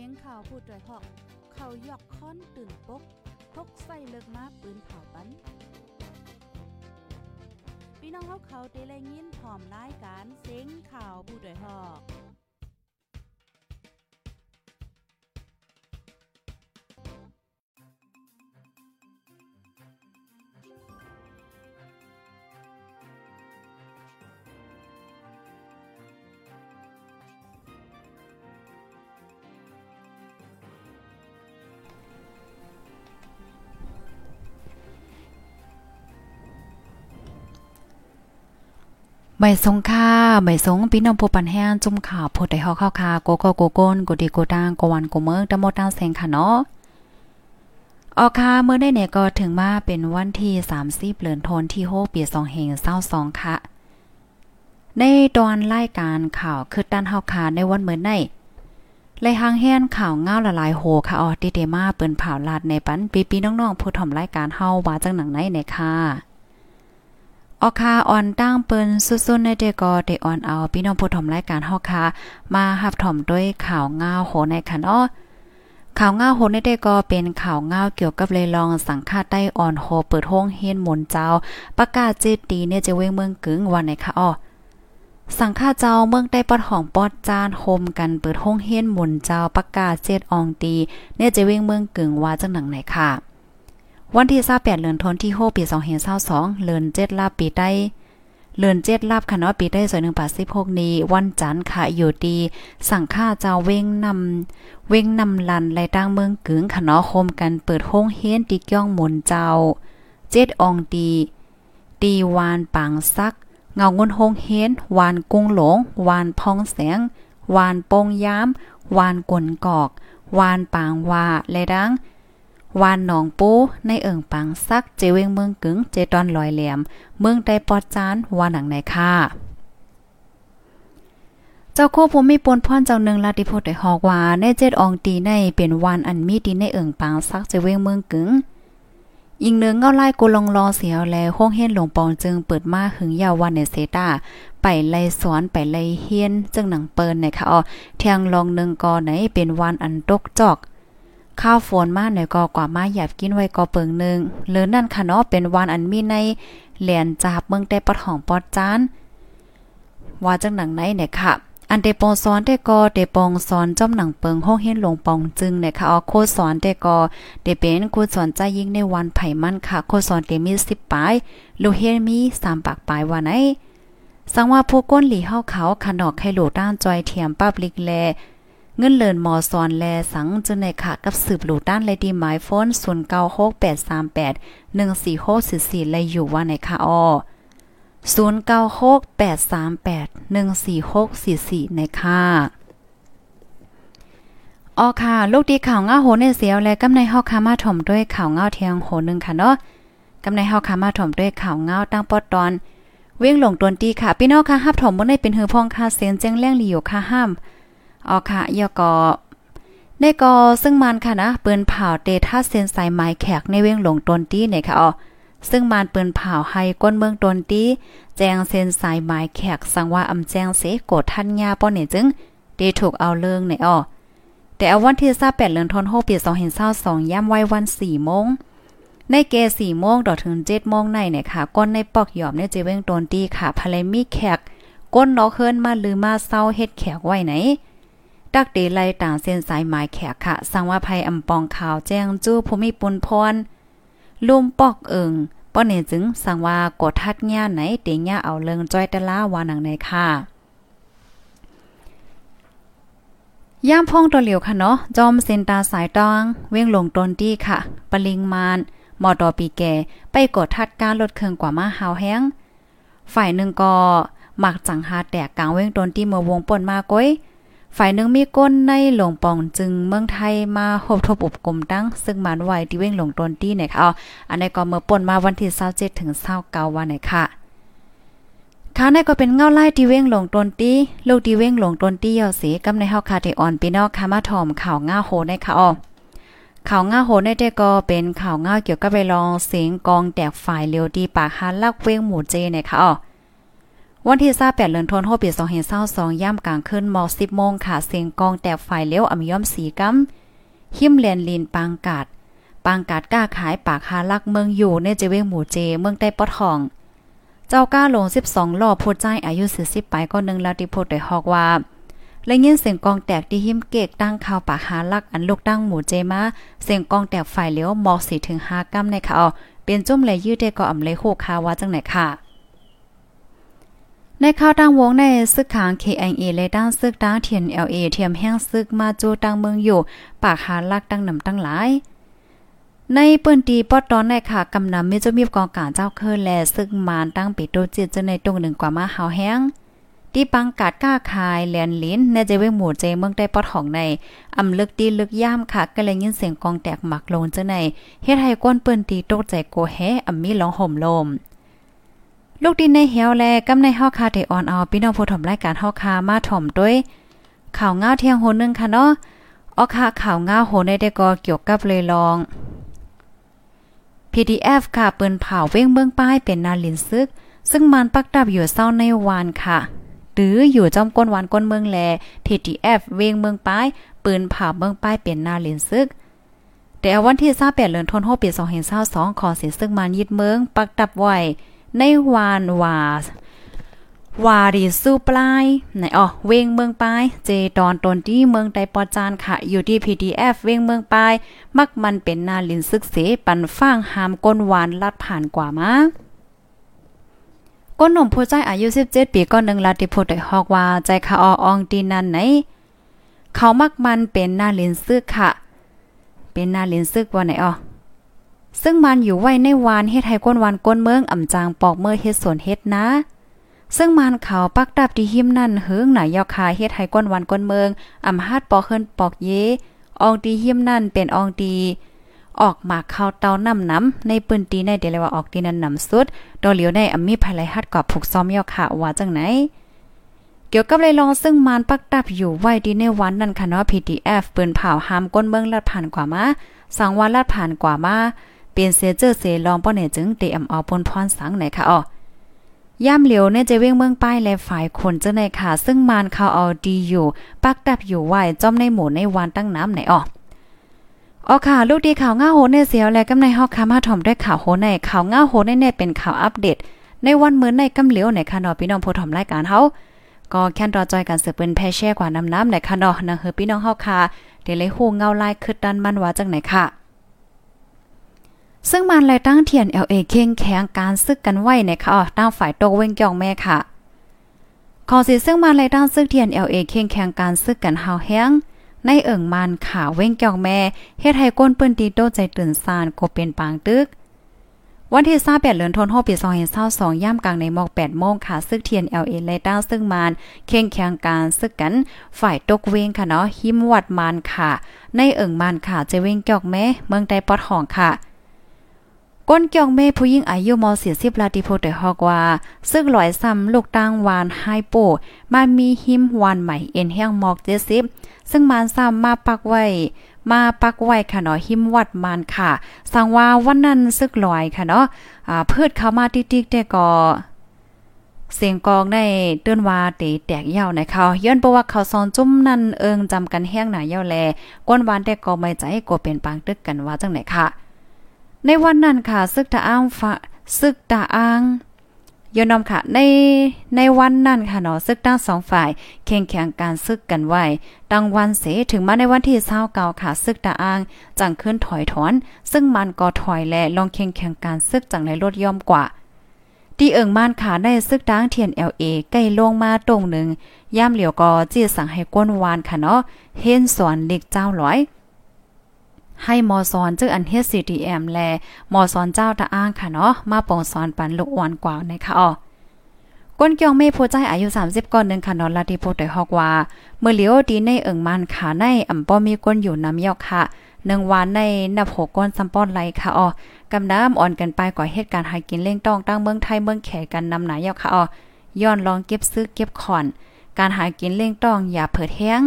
[0.00, 1.04] สียงข่าวพูดด้วยหอก
[1.54, 3.02] เขายอกค้อนตื่นปก
[3.54, 5.28] พกใส่เลิกมาปืนเผาปัน
[7.98, 12.25] พี่น้องเขาเขาเตะแลยินพร้อมรายการเสียงข่าวผู้ด้วยหอก
[39.40, 40.10] ไม่สงค่า
[40.44, 46.56] ไม่สงพี่น้องผู้ปันแห้งจุ่มข่าวผู้ใดฮอเข้าคาโกโกโกโกนโกดีโกตางโกวันโกเมิกตะโมตางแสงค่ะเนาะ
[48.18, 50.54] ออค่ะเมื่อได้เนี่ยก็ถึงมาเป็นวันที่
[50.88, 52.68] 30เดือนธันที่6ปี2เฮง
[53.06, 53.56] 22ค่ะ
[54.98, 55.02] ใน
[55.36, 58.10] ตอนรายการข่าวคือด้านเฮาคาในวันเมื่อไน
[59.22, 65.92] เลยหางแฮนข่าวเงาละลายโหค่ะออติเดมาเปิ้นเผาลาดในปันปีๆน้องๆผู้ถ่อมรายการเฮาว่าจังหนังไหนเนี่ยค่ะ
[67.62, 72.04] ออคาออนตั้งเปิ้นสุดๆในเดก็ได้ออนเอาพี่น้องผู้ถมรายการเฮาค่ะ
[72.54, 75.00] มาหับถมด้วยข่าวง่าวโหในคันอ้อ
[75.98, 81.26] ข่าวง่าวโหในเดก็เป็นข่าวง่าวเกี่ยวกับเลยลองสังฆาใต้อ่อนโหเปิดห้องเฮียนหมนเจ้า
[81.78, 84.30] ประกาศเจดีเนี่ยจะเว้งเมืองกึ่งวันไหนคะอ้อ
[85.38, 90.74] สังฆาเจ้าเมืองได้ปอดของปอดจานโฮมกันเปิดห้องเฮียนหมุนเจ้าประกาศเจ็ดอองตี
[91.16, 93.25] เนี่ยจะเว้งเมืองกึ่งว่าจังหนังไหนค่ะ
[94.14, 95.62] วันที่28เดือนธันวาคมปี
[96.14, 97.70] 2522เดือน7ลาปีใต้
[98.58, 102.36] เลือนเจ็ดลาบค่ะเนาะปีได้สวยหนึ่งปาสิบหกนี้ วันจันทร์ค่ะอยู่ดี
[102.88, 109.46] สั่งค่าเจ้าเว้งนำเว้งนำลันไรตั้งเมืองกึ๋งค่ะเนาะโคมกันเปิดห้องเฮียนติก้องหมุนเจ้า
[110.30, 111.08] เจ็ดองตี
[112.02, 113.34] ตีวานปางซัก
[113.76, 115.76] เงางินห้องเฮียนวานกุ้งหลง
[116.08, 116.98] วานพองแสง
[117.54, 119.90] วานโปงย้ำวานกลนกอก
[120.38, 121.90] วานปางว่าและดัง
[122.80, 123.50] วานหนองปู
[123.86, 126.78] ในเอิงปังซักเจเวงเมืองกึ๋งเจตอนลอยแหลี่ยม
[127.20, 129.12] เมืองไดปอดจานวานหนังไหนค่ะ
[131.74, 138.30] เจ้าโคภูมิปนพ่อนเจ้าหนึ่งลาติโพได้ฮอกว่าในเจ็ดอองตีในเป็นวันอันมีดีในเอิงปังซักเจเวงเมืองกึ๋ง
[139.44, 144.08] ยิงเนืองเงาไล่กูลงรอเสียวแลห้องเฮียนหลวงปองจึงเปิดมาหึงยาววันในเซตา
[144.62, 147.58] ไปไล่สอนไปไล่เฮียนจึงหนังเปินในค่ะอ๋อ
[147.98, 150.58] เทียงลองหนึ่งกอไหนเป็นวันอันตกจอก
[151.40, 154.18] ข้าวฝนมาหน่อยก็กว่ามาหยาบกินไว้ก็เปิงหนึ่ง
[154.50, 156.14] หรือนั่นค่ะเนาะเป็นวันอันมีใน
[156.82, 158.80] เหรียญจาบเมืองแต่ปอดของปอดจาน
[160.24, 161.32] ว่าจังหนังไหนเนี่ยค่ะ
[161.70, 166.96] อันเดปองสอนได้ก็เดปองสอนจอมหนังเปิงห้องเฮ็ดลงปองจึงเนี่ยค่ะเอาโคสอนได้ก็
[167.42, 171.14] เดเป็นคูสอนใจยิ่งในวันไผ่มันค่ะ โคสอนเดมี10ปลาย
[171.62, 173.32] ลูเฮ็ดมี3ปากปลายว่าไหน
[174.34, 177.90] สังว่าผู้ก้นหลีเฮาเขาขนอกให้หลด้านจอยเทียมปับลิกแล
[178.78, 184.34] เงินเลินมอซอนแลสังจึงในค่ะกับสืบหลูด้านเลยดีหมายโฟน096838
[185.86, 187.04] 14644เลยอยู่ว่าในค่ะอ้อ
[188.14, 190.08] 096838
[191.64, 192.22] 14644ในค่ะ
[194.78, 199.54] อ๋อค่ะ ลูกดีข่าวเงาโหในเสียวและกำในเฮาคามาถ่อมด้วยข่าวเงาเทียงโหนึงค่ะเนาะ
[200.24, 202.52] กำในเฮาคามาถ่อมด้วยข่าวเงาตั้งปอดตอน
[203.18, 207.30] เว้งหลงตวนตีค่ะ พี่น้องค่ะฮับถ่อมบ่ได้เป็นหือพองค่ะเสียงแจ้งแรงหลีอยู่ค่ะห้าม
[208.10, 208.92] ออค่ะยอกอ
[210.00, 214.88] ในกอซึ่งมันค่ะนะปืนเผาเตท่าเซนสายไม้แขกในเว้งหลงตนตี้เนี่ยค่ะอ๋อ
[215.50, 217.66] ซึ่งมันปืนเผาให้ก้นเมืองตนตี้
[218.16, 222.06] แจงเซนสายไม้แขกสังว่าอำแจงเสโกดท่านยาป้อเนี่ยจึง
[222.56, 223.76] เดถูกเอาเรื่องในอ๋อ
[224.56, 226.14] แต่เอาวันที่28เดือนธันวาคมปี
[226.62, 228.26] 2022ย่ำไว้วัน4โมง
[229.10, 234.38] ในเก4โมงดอถึง7โมงในเนี่ยค่ะ ก้นในปอกหยอมในเจะเว้งตนตี้ค่ะภายมีแขก
[234.94, 237.32] ก้นนอกเฮิรนมาหรือมาเศร้าเฮ็ดแขกไว้ไหน
[238.36, 243.34] ดักเดไลต่างเส้นสายหมายแขกค่ะ สังว่าภัยอำปองข่าวแจ้งจู้ภูมิปุนพร
[244.28, 245.12] ลุ่มปอกเอิง
[245.52, 250.06] ป้อเนจึงสังว่ากดทัดญ่าไหนเตญ่าเอาเลิงจ้อยตะลาวานังในค่ะ
[253.68, 257.58] ย่ามพ่องตัวเหลียวค่ะเนาะ จอมเซนตาสายตอง เว้งลงตนตี้ค่ะ
[257.90, 258.58] ปริงมาน
[259.02, 259.72] มอดอปีแก่
[260.12, 262.20] ไปกดทัดการลดเครื่องกว่ามาหาวแห้ง
[263.14, 263.72] ฝ่ายหนึ่งก็
[264.40, 267.08] หมักจังหาแตกกลางเว้งตนตี้เมื่อวงป่นมาก้อย
[267.76, 273.88] ฝ่ายหนึ่งมีก้นในหลวงปองจึงเมืองไทยมาหบทบอุบกลมตั้ง ซึ่งมันไว้ที่เว้งหลวงตนตี้เนี่ยค่ะ
[274.30, 276.10] อันนี้ก็เมื่อป่นมาวันที่27ถึง
[276.44, 277.24] 29วันไหนค่ะ
[278.76, 280.76] ข้าในก็เป็นเงาไล่ที่เว้งหลงตนตี้
[281.08, 285.68] ลูกที่เว้งหลงตนตี้ยอสีกำในเฮาคาเทออนพี่น้องค่ะมาถอมข่าวง่าโหในค่ะอ๋อ
[286.68, 292.92] ข่าวง่าโหในแต่ก็เป็นข่าวง่าเกี่ยวกับไปลองเสียงกองแตกฝ่ายเร็วดีปากฮันลักเว้งหมู่เจเนี่ยค่ะอ๋อ
[294.08, 295.30] วันที่28เดือนธันวาคมปี
[295.76, 302.06] 2022ย่ำกลางคืนม 10 โมงค่ะ เสียงกองแต่ไฟเลี้ยวอำย่อมสีกำหิมแลนลินปางกาด
[302.66, 306.58] ปางกาดกล้าขายปากหาลักเมืองอยู่ในเจเวงหมู่เจ เมืองใต้ปอทอง
[307.48, 311.46] เจ้าก้าลง 12ล้อพูดใจอายุ40ไปก็นึงแล้วที่พูดได้ฮอกว่า
[312.26, 316.22] และยินเสียงกองแตกที่หิมเกกตั้งข่าวปากหาลักอันลูกตั้งหมู่เจมา
[316.64, 319.24] เสียงกองแตกฝ่ายเลี้ยวมอก4ถึง5กัมในค่ะ
[319.64, 322.25] เป็นจุ่มเลยยืดได้ก็อำเลยโคคาว่าจังไหนค่ะ
[324.22, 325.04] ในข่าวตั้งวงใน
[325.34, 329.80] ซึกขาง KIA และตั้งซึกตั้งเทียน LA เทียมแห้งซึกมาจูตั้งเมืองอยู่
[330.22, 331.68] ปากหาลักตั้งนำตั้งหลาย
[332.94, 339.38] ในปืนตีปอดตอนในค่ะกำนำมีจะมีกองการเจ้าเคอแลซึกมานตั้งปิดโตจิตจะในตรงหนึ่งกว่ามาหาวแห้ง
[340.12, 343.80] ที่ปังกาดก้าคายแลนลิ้นในเจเวหมู่เจเมืองได้ปอดของใน
[344.38, 347.56] อำลึกดีลึกย่ามค่ะก็เลยยินเสียงกองแตกหมักลงเจ้าใน
[348.04, 351.35] เฮ็ดให้ก้นปืนตีตกใจโกแฮอำมีร้องห่มลมลู
[352.48, 356.74] ลูกดินในเหี่ยวแลกำในเฮาคาเดออนเอาพี่น้องผู้ถมรายการเฮาคามาถ่อมด้วย
[357.58, 358.90] ข่าวง้าเที่ยงโหนึงค่ะเนาะ
[359.56, 362.16] ออค่ะข่าวง้าโหในได้ก็เกี่ยวกับเลยลอง
[364.12, 367.06] PDF ค่ะปืนเผาเว้งเบื้องป้ายเป็นนาลินซึก
[367.50, 369.58] ซึ่งมันปักดับอยู่เศร้าในวานค่ะ
[370.14, 371.78] หรืออยู่จอมก้นวานก้นเมืองแล
[372.26, 373.66] PDF เว้งเมืองป้าย
[374.04, 375.86] ปืนเผาเมืองป้ายเป็นนาลินซึก
[376.80, 378.28] แต่วันที่28เดือนธันวาคมปี
[378.74, 381.16] 2022ขอเสิซึ่งมันยึดเมือง ปักดับไว้
[381.78, 381.82] ใน
[382.12, 382.78] วานวา
[384.26, 385.46] วารีสู้ปลาย
[385.76, 391.12] ไหนอ๋อเวงเมืองปลาย เจตอนตนที่เมืองไดปอจานค่ะ อยู่ที่ PDF เวงเมืองปลาย
[391.56, 392.96] มักมันเป็นนาลินซึกเส
[393.26, 395.72] ปันฟ้างหามก้นหวานลัดผ่านกว่ามา
[397.80, 402.18] ก้นหนุ่มผู้ใจอายุ 17 ปีก็นึงลาติพูดได้ฮอกว่า ใจคาออองตีนันไหน
[403.34, 405.30] เขามักมันเป็นนาลินซึกค่ะ
[406.32, 407.52] เป็นนาลินซึกว่าไหนอ๋อ
[408.62, 412.86] ซึ่งมันอยู่ไว้ในวานเฮ็ดให้ก้นวานก้นเมืองอ่ำจางปอกเมื่อเฮ็ดสวนเฮ็ดนะ
[413.76, 417.68] ซึ่งมันเขาปักดับที่หิมนั่นเฮิงหนายอคาเฮ็ดให้ก้นวันก้นเมือง
[418.06, 419.30] อ่ำฮาดปอกเฮินปอกเย
[420.00, 421.54] อองตีหิมนั่นเป็นอองตี
[422.40, 426.06] ออกหมากเข้าเตาน้ำน้ำในปืนตีในเดลว่าออกตีนั้นน้ำสุด
[426.42, 429.20] ดอเหลียวในอำมีภายไลฮัดกอบผูกซ้อมยอคาว่าจังไหน
[430.50, 436.24] เกี่ยวกับเลยลองซึ่งมานปักดับอยู่ไว้ดีในวันนั้นค่ะเนาะ PDF ปืนเผาหามก้นเมืองลัดผ่านกว่ามา
[436.76, 437.96] สังว่าลัดผ่านกว่ามา
[438.56, 441.78] เป็นเสเจอเสลองป้อเนี่ยจึงเตอำเอาปนพรสังไหนค่ะอ๋อ
[442.86, 447.06] ย่ามเหลียวเนี่ยจะเว้งเมืองป้ายและฝ่ายคนเจ้าในค่ะ ซึ่งมานเขาเอาดีอยู่
[447.44, 450.00] ปักดับอยู่ไว้จอมในหมู่ในวันตั้งน้ำไหนอ๋อ
[451.28, 456.56] อ๋อค่ะ ลูกดีข่าวง่าโหในเสียวและกำในฮอกคามาถ่อมด้วยข่าวโหในข่าวง่าโหในเนี่ยเป็นข่าวอัปเดต
[457.04, 459.60] ในวันมื้อในกำเหลียวในค่ะเนาะพี่น้องผู้ถ่อมรายการเฮา
[460.32, 463.98] ก็แค่นรอจอยกันสืบเป็นแพแช่กว่าน้ำน้ำในค่ะเนาะนะเฮอพี่น้องเฮาค่ะ
[464.42, 466.85] เดี๋ยวเลยฮู้เงาลายคือดันมันว่าจังไหนค่ะ
[468.78, 473.58] ซึ่งมันเลยตั้งเทียน LA เข่งแข็งการซึกกันไว้ในค่ะตั้งฝ่ายโตเว้งจองแม่ค่ะ
[474.88, 478.30] ขอสิซึ่งมันเลยตั้งซึกเทียน LA เข่งแข็งการซึกกันหาแห้ง
[478.86, 480.58] ในเอิ่งมันขาเว้งจองแม่
[481.00, 483.86] เฮ็ดให้ก้นปืนตีโตใจตื่นซานก็เป็นปางตึก
[484.92, 486.14] วันที่28เดือนธันวาคมปี
[486.58, 490.10] 2022ย่ำกลางในหมอก8โมงค่ะ ซึกเทียน LA เลยตั้งซึ่งมัน
[490.48, 491.74] เข่งแข็งการซึกกัน
[492.18, 494.50] ฝ่ายตกเวงค่ะเนาะหิมวัดมันค่ะ
[494.96, 497.90] ในเอิ่งมันค่ะ จะเว้งจอกแม่เมืองใต้ปอดห้องค่ะ
[499.30, 500.64] ก้นเกียวเมผู้หญิงอายุม
[500.94, 502.20] 40ลาติโพได้ฮอกว่า
[502.70, 504.74] ซึ่งลอยซ้ำลูกตั้งวานไฮโป
[505.32, 507.36] มามีหิมวานใหม่เอ็นแห้งหมอก
[507.82, 509.64] 70ซึ่งมานซ้ำมาปักไว้
[510.30, 512.50] มาปักไว้ค่ะเนาะหิมวัดมานค่ะ
[512.92, 514.84] สังว่าวันนั้นซึกลอยค่ะเนาะ
[515.28, 516.88] อ่าเพิดเข้ามาติ๊กๆแต่ก็
[518.34, 518.98] เสียงกองใน
[519.42, 524.14] เตือนว่าเตแตกเยาในเขาย้อนเพราะว่าเขาซอนจุ่มนั่นเอิงจำกันแห้งหนายาแล
[524.68, 527.65] ก้นวานแต่ก็ไม่ใจก็เป็นปางตึกกันว่าจังไหนค่ะ
[528.46, 530.12] ในวันนั้นค่ะซึกตาอ้างฟะ
[530.58, 531.42] ซึกตาอ้าง
[532.36, 532.98] ยอนอมค่ะ ใน
[533.76, 535.70] ในวันนั้นค่ะเนาะซึกทั้งสองฝ่าย
[536.06, 537.44] แข่งแข่งการซึกกันไว้
[537.92, 539.38] ตั้งวันเสถึงมาในวันที่
[539.70, 540.80] 29ค่ะ ซึกตาอ้าง
[541.18, 542.12] จังขึ้นถอยถอน
[542.52, 545.84] ซึ่งมันก็ถอยและลองแข่งแข่งการซึกจังในรถย่อมกว่า
[546.78, 550.28] ที่เอิงม่านขาได้ซึกดังเทียน LA ใกล้ลงมาตรงหนึ่ง
[550.76, 552.98] ย่ามเหลียวก็จี้สั่งให้ก้นวานค่ะเนาะ
[553.40, 554.78] เฮนสอนเล็กเจ้าร้อย
[556.24, 558.18] ให้มอสอนจึงอันเฮ็ด CTM แล
[558.72, 562.30] มอสอนเจ้าตะอ้างค่ะเนาะมาปองสอนปันลูกอ่อนกว่านะคะอ๋อ
[563.38, 566.50] ก้นเกียงเมโพใจอายุ 30ก่อนนึงค่ะนอนลาติโพได้ฮอกว่า
[567.00, 570.42] เมื่อเลียวดีในเอิงมันขาในอ่ำป้อมีก้นอยู่น้ำยอกค่ะ
[570.86, 571.40] หนึ่งวันใน
[571.76, 573.26] นับหกก้นซัมป้อนไหลค่ะอ๋อ
[573.72, 578.02] กำน้ำอ่อนกันไปก่อเหตุการณ์หากินเล่งต้องตั้งเมืองไทยเมืองแขกันนำหนายอกค่ะอ๋อ
[578.62, 580.04] ย้อนลองเก็บซื้อเก็บขอน
[580.58, 582.42] การหากินเล่งต้องอย่าเผิดแห้ง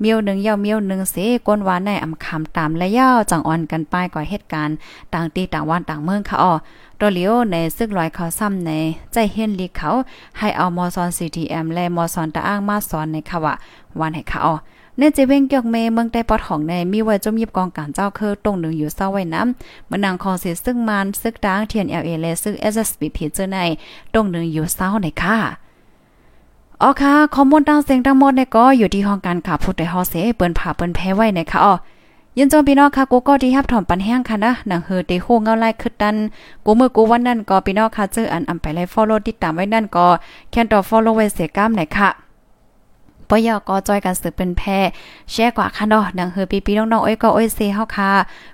[0.00, 4.76] เมียวหนึ่งย่าเมียวหนึ่งเสก้นวานในอำคำตามและย่าจังอ่อนกันไปก่อเหตุการณ์
[5.14, 6.52] ต่างตีต่างวันต่างเมืองค่ะอ้อ
[7.00, 8.70] ตัวเหลียวในซึกลอยเขาซ้ำใน
[9.12, 9.90] ใจเฮียนลีเขา
[10.38, 13.54] ให้เอามอซอน CTM และมอซอนตะอ้างมาสอนในค่ะว่า
[14.00, 14.54] วันให้ค่ะอ้อ
[14.98, 23.58] ในเจเวงเกียกเมเมืองใต้ปอดของในมีไว้จมยิบกองการเจ้าคือตรงหนึ่งอยู่เศร้าไว้น้ำมันนางคอเสียซึ่งมันซึกดางเทียน LA และซึก SSBP เจอใน
[24.12, 25.65] ตรงหนึ่งอยู่เศร้าในค่ะ
[26.82, 31.74] อ๋อค่ะข้อมูลต่างเสียงทั้งหมดเนี่ยก็อยู่ที่ห้องการข่าวผู้ใดฮอเสเปิ้นผ่าเปิ้นแพ้ไว้นะคะอ๋อ
[32.38, 36.16] ยินจมพี่น้องค่ะกูก็ที่ฮับถอมปันแห้งค่ะนะหนังเฮอเตโฮเงาไล่ขึ้นดัน
[36.64, 40.06] กูมือกูวันนั้นก็พี่น้องค่ะเจออันอำไปไล่ follow ติดตามไว้นั่นก็
[40.50, 42.08] แค่ต่อ follow ไว้เสียกล้ามหน่อยค่ะ
[43.28, 44.78] ปอยอก็จอยกันสืบเป็นแพ่
[45.30, 48.10] แชร์กว่าค่ะเนาะหนังเฮอปีๆน้องๆอ้อยก็อ้อยเซเฮาค่ะ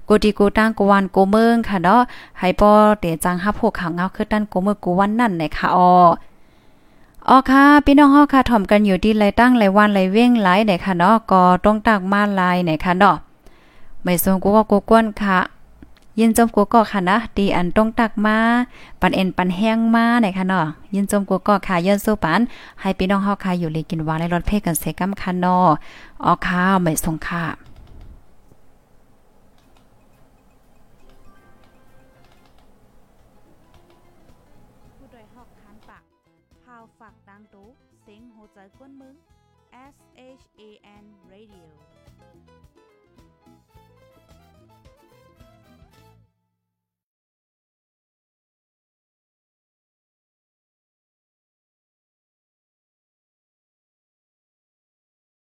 [0.08, 2.00] กูดีกูตั้งกูวันกูเมืองค่ะเนาะ
[2.38, 5.90] ให้ปอเตจังฮับพวกข่าวเงาขึ้นดันกูมือกูวันนั่นนะคะอ๋อ
[7.28, 13.16] อ๋อค่ะพี่น้องฮาค่ะถ่อมกันอยู่ที่ไรตั้งไรวันไรเว้งไรไหนค่ะเนาะก็ต้องตากมาลายไหนค่ะเนาะ
[14.02, 15.38] ไม่ทรงกูก็กูกวนค่ะ
[16.18, 18.36] ยินจมกูก็ค่ะนะดีอันต้องตักมา
[19.00, 22.40] ปันเอ็นปันแห้งมาไหนค่ะเนาะยินจมกูก็ค่ะยินสู้ปัน
[22.80, 25.66] ให้พี่น้องฮาค่ะอยู่เลีกินวานและรถเพกันเสกัมค่ะเนาะ
[26.24, 27.44] อ๋อค่ะไม่ทรงค่ะ
[37.02, 37.68] ฝากดังตู้
[38.02, 39.14] เสียงโหใจกวนมึง
[39.94, 39.96] S
[40.40, 40.62] H A
[41.02, 41.66] N Radio